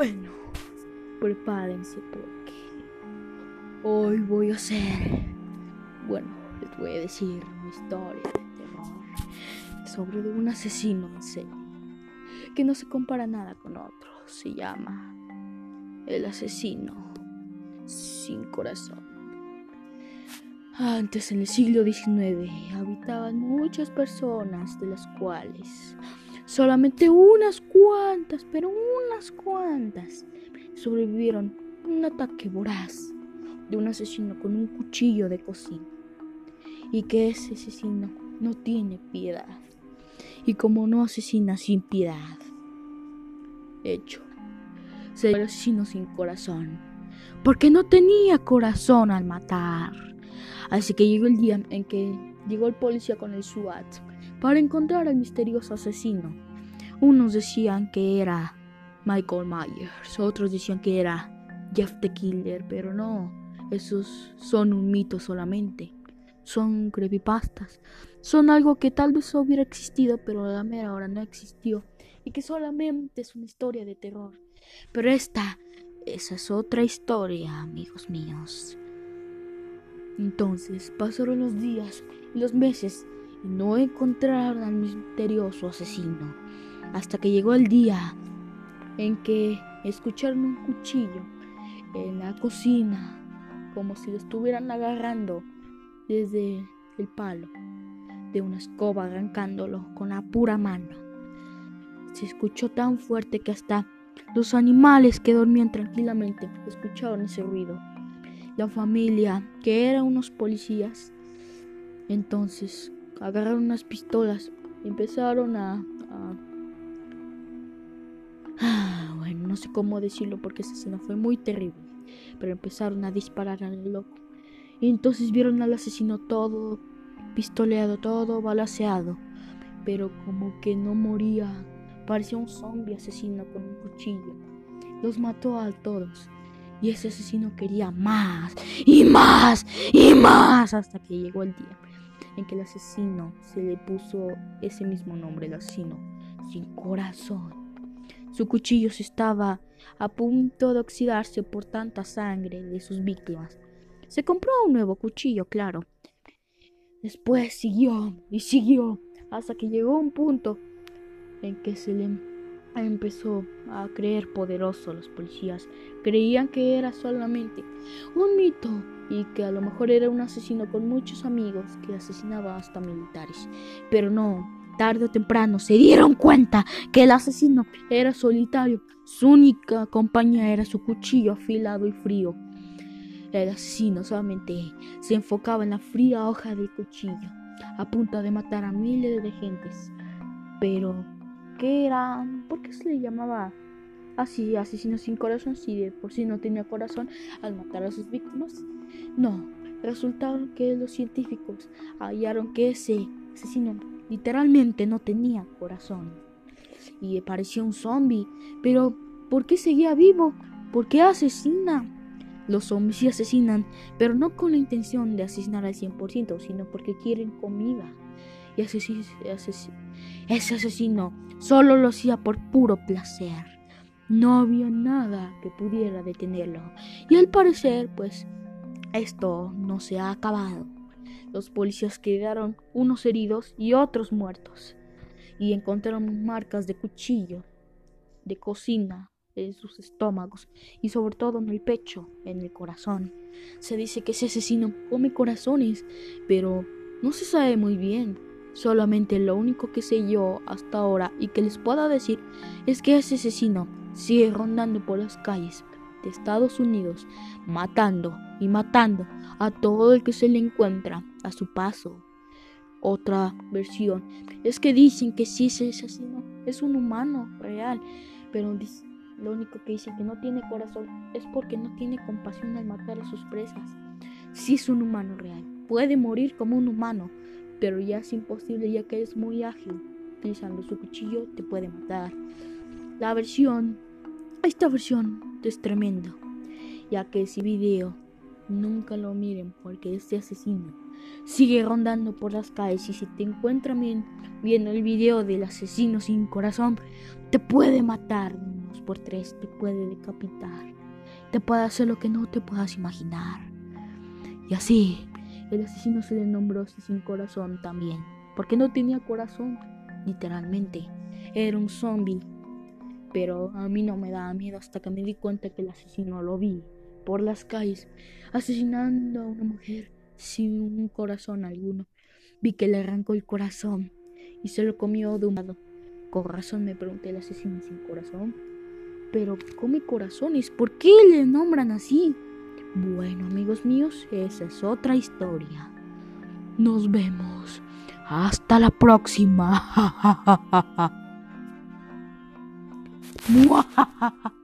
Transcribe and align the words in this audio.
Bueno, 0.00 0.30
prepárense 1.20 2.00
porque 2.10 2.54
hoy 3.82 4.18
voy 4.20 4.50
a 4.50 4.54
hacer, 4.54 5.26
bueno, 6.08 6.26
les 6.58 6.78
voy 6.78 6.92
a 6.92 7.00
decir 7.00 7.44
una 7.44 7.68
historia 7.68 8.22
de 8.22 8.40
terror 8.56 9.86
sobre 9.86 10.20
un 10.20 10.48
asesino 10.48 11.06
en 11.06 11.22
serie 11.22 11.50
que 12.56 12.64
no 12.64 12.74
se 12.74 12.88
compara 12.88 13.26
nada 13.26 13.54
con 13.56 13.76
otro. 13.76 14.10
Se 14.24 14.54
llama 14.54 15.14
El 16.06 16.24
asesino 16.24 17.12
sin 17.84 18.44
corazón. 18.44 19.04
Antes, 20.78 21.30
en 21.30 21.40
el 21.40 21.46
siglo 21.46 21.84
XIX, 21.84 22.74
habitaban 22.74 23.38
muchas 23.38 23.90
personas, 23.90 24.80
de 24.80 24.86
las 24.86 25.06
cuales 25.18 25.94
solamente 26.44 27.08
unas 27.08 27.60
cuantas, 27.60 28.46
pero 28.50 28.70
unas 28.70 29.32
cuantas, 29.32 30.24
sobrevivieron 30.74 31.56
un 31.84 32.04
ataque 32.04 32.48
voraz 32.48 33.12
de 33.68 33.76
un 33.76 33.88
asesino 33.88 34.38
con 34.40 34.56
un 34.56 34.66
cuchillo 34.66 35.28
de 35.28 35.38
cocina. 35.38 35.86
Y 36.92 37.04
que 37.04 37.28
ese 37.28 37.54
asesino 37.54 38.10
no 38.40 38.54
tiene 38.54 38.98
piedad. 39.12 39.46
Y 40.44 40.54
como 40.54 40.86
no 40.86 41.02
asesina 41.02 41.56
sin 41.56 41.82
piedad, 41.82 42.38
hecho, 43.84 44.22
se 45.14 45.34
asesino 45.34 45.84
sin 45.84 46.06
corazón, 46.06 46.78
porque 47.44 47.70
no 47.70 47.84
tenía 47.84 48.38
corazón 48.38 49.10
al 49.10 49.24
matar. 49.24 49.92
Así 50.70 50.94
que 50.94 51.06
llegó 51.06 51.26
el 51.26 51.36
día 51.36 51.60
en 51.70 51.84
que 51.84 52.12
llegó 52.48 52.66
el 52.66 52.74
policía 52.74 53.16
con 53.16 53.34
el 53.34 53.42
SWAT 53.42 53.86
para 54.40 54.58
encontrar 54.58 55.08
al 55.08 55.16
misterioso 55.16 55.74
asesino. 55.74 56.34
Unos 57.00 57.32
decían 57.32 57.90
que 57.90 58.20
era 58.20 58.54
Michael 59.04 59.46
Myers, 59.46 60.18
otros 60.18 60.52
decían 60.52 60.80
que 60.80 61.00
era 61.00 61.70
Jeff 61.74 61.94
the 62.00 62.12
Killer, 62.12 62.64
pero 62.68 62.92
no, 62.92 63.54
esos 63.70 64.32
son 64.36 64.72
un 64.72 64.90
mito 64.90 65.20
solamente. 65.20 65.92
Son 66.42 66.90
creepypastas. 66.90 67.80
Son 68.20 68.50
algo 68.50 68.76
que 68.76 68.90
tal 68.90 69.12
vez 69.12 69.32
hubiera 69.34 69.62
existido, 69.62 70.18
pero 70.18 70.44
a 70.44 70.48
la 70.48 70.64
mera 70.64 70.92
hora 70.92 71.06
no 71.06 71.20
existió. 71.20 71.84
Y 72.24 72.32
que 72.32 72.42
solamente 72.42 73.20
es 73.20 73.34
una 73.34 73.44
historia 73.44 73.84
de 73.84 73.94
terror. 73.94 74.38
Pero 74.92 75.10
esta, 75.10 75.58
esa 76.06 76.34
es 76.34 76.50
otra 76.50 76.82
historia, 76.82 77.60
amigos 77.60 78.10
míos. 78.10 78.76
Entonces 80.18 80.92
pasaron 80.98 81.38
los 81.38 81.58
días 81.60 82.04
y 82.34 82.40
los 82.40 82.52
meses 82.52 83.06
y 83.42 83.48
no 83.48 83.76
encontraron 83.76 84.62
al 84.62 84.74
misterioso 84.74 85.68
asesino, 85.68 86.34
hasta 86.92 87.18
que 87.18 87.30
llegó 87.30 87.54
el 87.54 87.66
día 87.66 88.14
en 88.98 89.16
que 89.22 89.58
escucharon 89.84 90.44
un 90.44 90.56
cuchillo 90.66 91.22
en 91.94 92.18
la 92.18 92.36
cocina, 92.36 93.16
como 93.74 93.96
si 93.96 94.10
lo 94.10 94.16
estuvieran 94.16 94.70
agarrando 94.70 95.42
desde 96.08 96.66
el 96.98 97.08
palo 97.08 97.48
de 98.32 98.40
una 98.40 98.58
escoba, 98.58 99.04
arrancándolo 99.04 99.86
con 99.94 100.10
la 100.10 100.22
pura 100.22 100.58
mano. 100.58 100.88
Se 102.12 102.26
escuchó 102.26 102.70
tan 102.70 102.98
fuerte 102.98 103.40
que 103.40 103.52
hasta 103.52 103.86
los 104.34 104.54
animales 104.54 105.20
que 105.20 105.34
dormían 105.34 105.72
tranquilamente 105.72 106.50
escucharon 106.66 107.22
ese 107.22 107.42
ruido 107.42 107.80
la 108.60 108.68
familia, 108.68 109.42
que 109.62 109.88
eran 109.88 110.04
unos 110.04 110.30
policías. 110.30 111.12
Entonces 112.08 112.92
agarraron 113.20 113.64
unas 113.64 113.84
pistolas 113.84 114.50
y 114.82 114.88
empezaron 114.88 115.56
a, 115.56 115.84
bueno, 119.18 119.48
no 119.48 119.56
sé 119.56 119.70
cómo 119.70 120.00
decirlo 120.00 120.40
porque 120.40 120.62
esa 120.62 120.72
escena 120.72 120.98
fue 120.98 121.16
muy 121.16 121.36
terrible, 121.36 121.78
pero 122.38 122.52
empezaron 122.52 123.04
a 123.04 123.10
disparar 123.10 123.62
al 123.62 123.92
loco. 123.92 124.16
Y 124.80 124.88
entonces 124.88 125.30
vieron 125.30 125.60
al 125.62 125.74
asesino 125.74 126.18
todo 126.18 126.80
pistoleado, 127.34 127.98
todo 127.98 128.40
balaseado, 128.40 129.18
pero 129.84 130.10
como 130.24 130.58
que 130.60 130.74
no 130.74 130.94
moría, 130.94 131.66
parecía 132.06 132.38
un 132.38 132.48
zombie 132.48 132.94
asesino 132.94 133.44
con 133.52 133.62
un 133.62 133.74
cuchillo. 133.76 134.34
Los 135.02 135.18
mató 135.18 135.58
a 135.58 135.70
todos. 135.70 136.28
Y 136.82 136.88
ese 136.88 137.08
asesino 137.08 137.54
quería 137.56 137.90
más 137.90 138.54
y 138.86 139.04
más 139.04 139.66
y 139.92 140.14
más 140.14 140.72
hasta 140.72 140.98
que 140.98 141.18
llegó 141.18 141.42
el 141.42 141.54
día 141.54 141.78
que 142.46 142.54
el 142.54 142.62
asesino 142.62 143.32
se 143.40 143.62
le 143.62 143.76
puso 143.76 144.28
ese 144.62 144.84
mismo 144.84 145.16
nombre, 145.16 145.46
el 145.46 145.54
asesino 145.54 145.98
sin 146.50 146.74
corazón. 146.74 147.54
Su 148.32 148.46
cuchillo 148.46 148.90
se 148.90 149.02
estaba 149.02 149.60
a 149.98 150.08
punto 150.08 150.72
de 150.72 150.80
oxidarse 150.80 151.42
por 151.42 151.64
tanta 151.64 152.04
sangre 152.04 152.62
de 152.62 152.80
sus 152.80 153.02
víctimas. 153.02 153.58
Se 154.08 154.24
compró 154.24 154.50
un 154.66 154.72
nuevo 154.72 154.96
cuchillo, 154.96 155.44
claro. 155.44 155.84
Después 157.02 157.54
siguió 157.54 158.14
y 158.30 158.40
siguió 158.40 159.00
hasta 159.30 159.54
que 159.54 159.68
llegó 159.68 159.98
un 159.98 160.10
punto 160.10 160.58
en 161.42 161.62
que 161.62 161.76
se 161.76 161.94
le 161.94 162.04
empezó 162.74 163.44
a 163.70 163.88
creer 163.94 164.32
poderoso 164.32 164.92
los 164.92 165.08
policías. 165.08 165.68
Creían 166.02 166.48
que 166.48 166.78
era 166.78 166.92
solamente 166.92 167.64
un 168.14 168.36
mito 168.36 168.70
y 169.10 169.24
que 169.34 169.44
a 169.44 169.50
lo 169.50 169.60
mejor 169.60 169.90
era 169.90 170.08
un 170.08 170.20
asesino 170.20 170.70
con 170.70 170.88
muchos 170.88 171.24
amigos 171.24 171.64
que 171.86 171.94
asesinaba 171.94 172.56
hasta 172.56 172.80
militares. 172.80 173.48
Pero 173.90 174.10
no, 174.10 174.48
tarde 174.78 175.06
o 175.06 175.10
temprano 175.10 175.58
se 175.58 175.74
dieron 175.74 176.14
cuenta 176.14 176.64
que 176.92 177.02
el 177.02 177.10
asesino 177.10 177.66
era 177.90 178.14
solitario. 178.14 178.82
Su 179.04 179.28
única 179.28 179.86
compañía 179.86 180.52
era 180.52 180.64
su 180.64 180.82
cuchillo 180.84 181.32
afilado 181.32 181.86
y 181.86 181.92
frío. 181.92 182.34
El 183.32 183.50
asesino 183.50 184.04
solamente 184.04 184.54
se 185.00 185.14
enfocaba 185.14 185.64
en 185.64 185.70
la 185.70 185.78
fría 185.78 186.28
hoja 186.28 186.54
del 186.54 186.70
cuchillo, 186.70 187.28
a 187.78 187.90
punto 187.90 188.22
de 188.22 188.30
matar 188.30 188.64
a 188.64 188.72
miles 188.72 189.22
de 189.22 189.30
gentes. 189.32 189.92
Pero 190.60 191.04
qué 191.60 191.84
era, 191.84 192.26
por 192.48 192.62
qué 192.62 192.72
se 192.72 192.88
le 192.88 193.00
llamaba 193.00 193.52
así, 194.16 194.56
asesino 194.56 194.96
sin 194.96 195.16
corazón, 195.16 195.56
si 195.56 195.78
de 195.78 195.92
por 195.92 196.10
sí 196.10 196.24
no 196.24 196.38
tenía 196.38 196.64
corazón 196.64 197.10
al 197.42 197.54
matar 197.54 197.84
a 197.84 197.90
sus 197.90 198.10
víctimas. 198.10 198.64
No, 199.18 199.44
resultaron 199.82 200.54
que 200.54 200.74
los 200.74 200.90
científicos 200.90 201.68
hallaron 201.98 202.54
que 202.54 202.70
ese 202.70 203.06
asesino 203.34 203.76
literalmente 204.08 204.86
no 204.86 205.00
tenía 205.00 205.46
corazón 205.58 206.14
y 207.00 207.20
parecía 207.20 207.62
un 207.62 207.74
zombie. 207.74 208.26
Pero, 208.62 208.96
¿por 209.28 209.44
qué 209.44 209.58
seguía 209.58 209.94
vivo? 209.94 210.32
¿Por 210.72 210.88
qué 210.88 211.02
asesina? 211.02 211.84
Los 212.48 212.64
zombies 212.64 212.96
sí 212.96 213.08
asesinan, 213.08 213.66
pero 213.98 214.14
no 214.14 214.34
con 214.34 214.52
la 214.52 214.56
intención 214.56 215.14
de 215.14 215.24
asesinar 215.24 215.66
al 215.66 215.74
100%, 215.74 216.40
sino 216.40 216.64
porque 216.64 216.96
quieren 216.96 217.30
comida 217.32 217.84
y 218.56 218.62
ese 218.62 220.54
asesino 220.54 221.12
solo 221.38 221.76
lo 221.76 221.88
hacía 221.88 222.16
por 222.16 222.38
puro 222.50 222.76
placer. 222.86 223.44
No 224.08 224.40
había 224.40 224.68
nada 224.68 225.32
que 225.42 225.50
pudiera 225.50 226.02
detenerlo. 226.02 226.60
Y 227.08 227.16
al 227.16 227.28
parecer, 227.28 227.88
pues, 227.96 228.26
esto 228.92 229.52
no 229.56 229.78
se 229.78 229.98
ha 229.98 230.10
acabado. 230.10 230.66
Los 231.32 231.48
policías 231.48 231.98
quedaron 231.98 232.56
unos 232.74 233.06
heridos 233.06 233.54
y 233.56 233.74
otros 233.74 234.12
muertos. 234.12 234.76
Y 235.38 235.52
encontraron 235.52 236.24
marcas 236.24 236.66
de 236.66 236.74
cuchillo, 236.74 237.44
de 238.24 238.36
cocina, 238.36 239.10
en 239.36 239.54
sus 239.54 239.78
estómagos 239.78 240.48
y 240.82 240.90
sobre 240.90 241.16
todo 241.16 241.38
en 241.38 241.48
el 241.50 241.60
pecho, 241.60 242.08
en 242.24 242.40
el 242.40 242.52
corazón. 242.52 243.12
Se 243.58 243.76
dice 243.76 244.02
que 244.02 244.12
ese 244.12 244.26
asesino 244.26 244.74
come 244.88 245.12
corazones, 245.12 245.84
pero 246.28 246.64
no 247.02 247.12
se 247.12 247.24
sabe 247.24 247.56
muy 247.56 247.76
bien. 247.76 248.18
Solamente 248.52 249.18
lo 249.18 249.36
único 249.36 249.70
que 249.72 249.82
sé 249.82 250.08
yo 250.08 250.40
hasta 250.46 250.78
ahora 250.78 251.12
y 251.18 251.28
que 251.28 251.42
les 251.42 251.58
puedo 251.58 251.88
decir 251.88 252.18
es 252.66 252.82
que 252.82 252.98
ese 252.98 253.14
asesino 253.14 253.68
sigue 253.94 254.30
rondando 254.30 254.84
por 254.84 254.98
las 254.98 255.16
calles 255.18 255.64
de 256.02 256.10
Estados 256.10 256.60
Unidos, 256.60 257.06
matando 257.46 258.16
y 258.40 258.48
matando 258.48 259.06
a 259.38 259.50
todo 259.50 259.92
el 259.92 260.02
que 260.02 260.12
se 260.12 260.28
le 260.28 260.38
encuentra 260.38 261.04
a 261.22 261.32
su 261.32 261.52
paso. 261.52 262.02
Otra 262.80 263.34
versión 263.52 264.02
es 264.42 264.58
que 264.58 264.72
dicen 264.72 265.14
que 265.14 265.26
si 265.26 265.46
ese 265.46 265.68
asesino 265.68 266.24
es 266.46 266.62
un 266.62 266.76
humano 266.76 267.28
real, 267.38 267.80
pero 268.32 268.56
lo 269.18 269.32
único 269.32 269.62
que 269.64 269.72
dicen 269.72 269.96
que 269.96 270.04
no 270.04 270.18
tiene 270.20 270.40
corazón 270.48 270.86
es 271.12 271.24
porque 271.32 271.58
no 271.58 271.74
tiene 271.76 271.98
compasión 272.06 272.56
al 272.56 272.64
matar 272.64 272.98
a 272.98 273.10
sus 273.10 273.22
presas. 273.26 273.76
Si 274.32 274.54
es 274.54 274.68
un 274.70 274.82
humano 274.82 275.16
real, 275.16 275.44
puede 275.68 275.96
morir 275.96 276.36
como 276.36 276.56
un 276.56 276.68
humano, 276.68 277.10
pero 277.60 277.78
ya 277.80 277.98
es 277.98 278.12
imposible 278.12 278.70
ya 278.70 278.82
que 278.84 279.02
es 279.02 279.16
muy 279.16 279.42
ágil. 279.42 279.82
Utilizando 280.18 280.62
su 280.62 280.78
cuchillo 280.78 281.26
te 281.34 281.42
puede 281.42 281.68
matar. 281.68 282.12
La 282.98 283.14
versión, 283.14 283.78
esta 284.42 284.68
versión 284.68 285.20
es 285.42 285.60
tremenda, 285.62 286.14
ya 286.90 287.04
que 287.04 287.22
ese 287.22 287.42
video 287.42 287.94
nunca 288.48 288.96
lo 288.96 289.14
miren 289.14 289.54
porque 289.62 289.94
este 289.94 290.16
asesino 290.18 290.74
sigue 291.24 291.62
rondando 291.62 292.14
por 292.14 292.32
las 292.32 292.50
calles 292.50 292.88
y 292.88 292.92
si 292.92 293.06
te 293.06 293.22
encuentran 293.22 293.80
viendo 294.42 294.70
el 294.70 294.82
video 294.82 295.24
del 295.24 295.44
asesino 295.44 296.00
sin 296.00 296.26
corazón, 296.26 296.78
te 297.30 297.38
puede 297.38 297.82
matar 297.82 298.36
por 298.80 298.98
tres 298.98 299.36
te 299.40 299.46
puede 299.46 299.86
decapitar. 299.86 300.74
Te 301.30 301.40
puede 301.40 301.62
hacer 301.62 301.86
lo 301.86 301.98
que 301.98 302.08
no 302.08 302.26
te 302.26 302.40
puedas 302.40 302.74
imaginar. 302.76 303.40
Y 304.48 304.54
así, 304.54 305.06
el 305.50 305.64
asesino 305.64 306.02
se 306.02 306.14
le 306.14 306.26
nombró 306.26 306.66
sin 306.66 307.00
corazón 307.00 307.60
también. 307.62 307.98
Porque 308.36 308.56
no 308.56 308.72
tenía 308.72 309.00
corazón, 309.00 309.58
literalmente. 310.06 310.86
Era 311.34 311.58
un 311.58 311.68
zombie. 311.68 312.20
Pero 313.12 313.50
a 313.54 313.68
mí 313.68 313.82
no 313.82 313.96
me 313.96 314.10
daba 314.10 314.32
miedo 314.34 314.58
hasta 314.58 314.80
que 314.80 314.90
me 314.90 315.02
di 315.02 315.14
cuenta 315.14 315.50
que 315.50 315.62
el 315.62 315.68
asesino 315.68 316.22
lo 316.22 316.38
vi 316.38 316.62
por 317.04 317.20
las 317.20 317.44
calles, 317.44 317.88
asesinando 318.32 319.22
a 319.22 319.26
una 319.26 319.44
mujer 319.44 319.90
sin 320.16 320.60
un 320.60 320.88
corazón 320.88 321.44
alguno. 321.44 321.86
Vi 322.40 322.52
que 322.52 322.68
le 322.68 322.78
arrancó 322.78 323.14
el 323.14 323.24
corazón 323.24 323.92
y 324.42 324.48
se 324.48 324.62
lo 324.62 324.76
comió 324.76 325.18
de 325.18 325.26
un 325.26 325.34
lado. 325.34 325.56
Con 326.10 326.24
razón 326.24 326.64
me 326.64 326.74
pregunté 326.74 327.10
el 327.10 327.16
asesino 327.16 327.60
sin 327.60 327.78
corazón. 327.78 328.34
Pero 329.12 329.36
come 329.56 329.80
corazones, 329.80 330.50
¿por 330.50 330.78
qué 330.78 330.92
le 331.10 331.26
nombran 331.26 331.72
así? 331.72 332.14
Bueno, 332.74 333.26
amigos 333.26 333.64
míos, 333.64 334.06
esa 334.10 334.44
es 334.44 334.62
otra 334.62 334.94
historia. 334.94 335.68
Nos 336.56 336.90
vemos. 336.90 337.62
Hasta 338.08 338.58
la 338.58 338.70
próxima. 338.70 339.62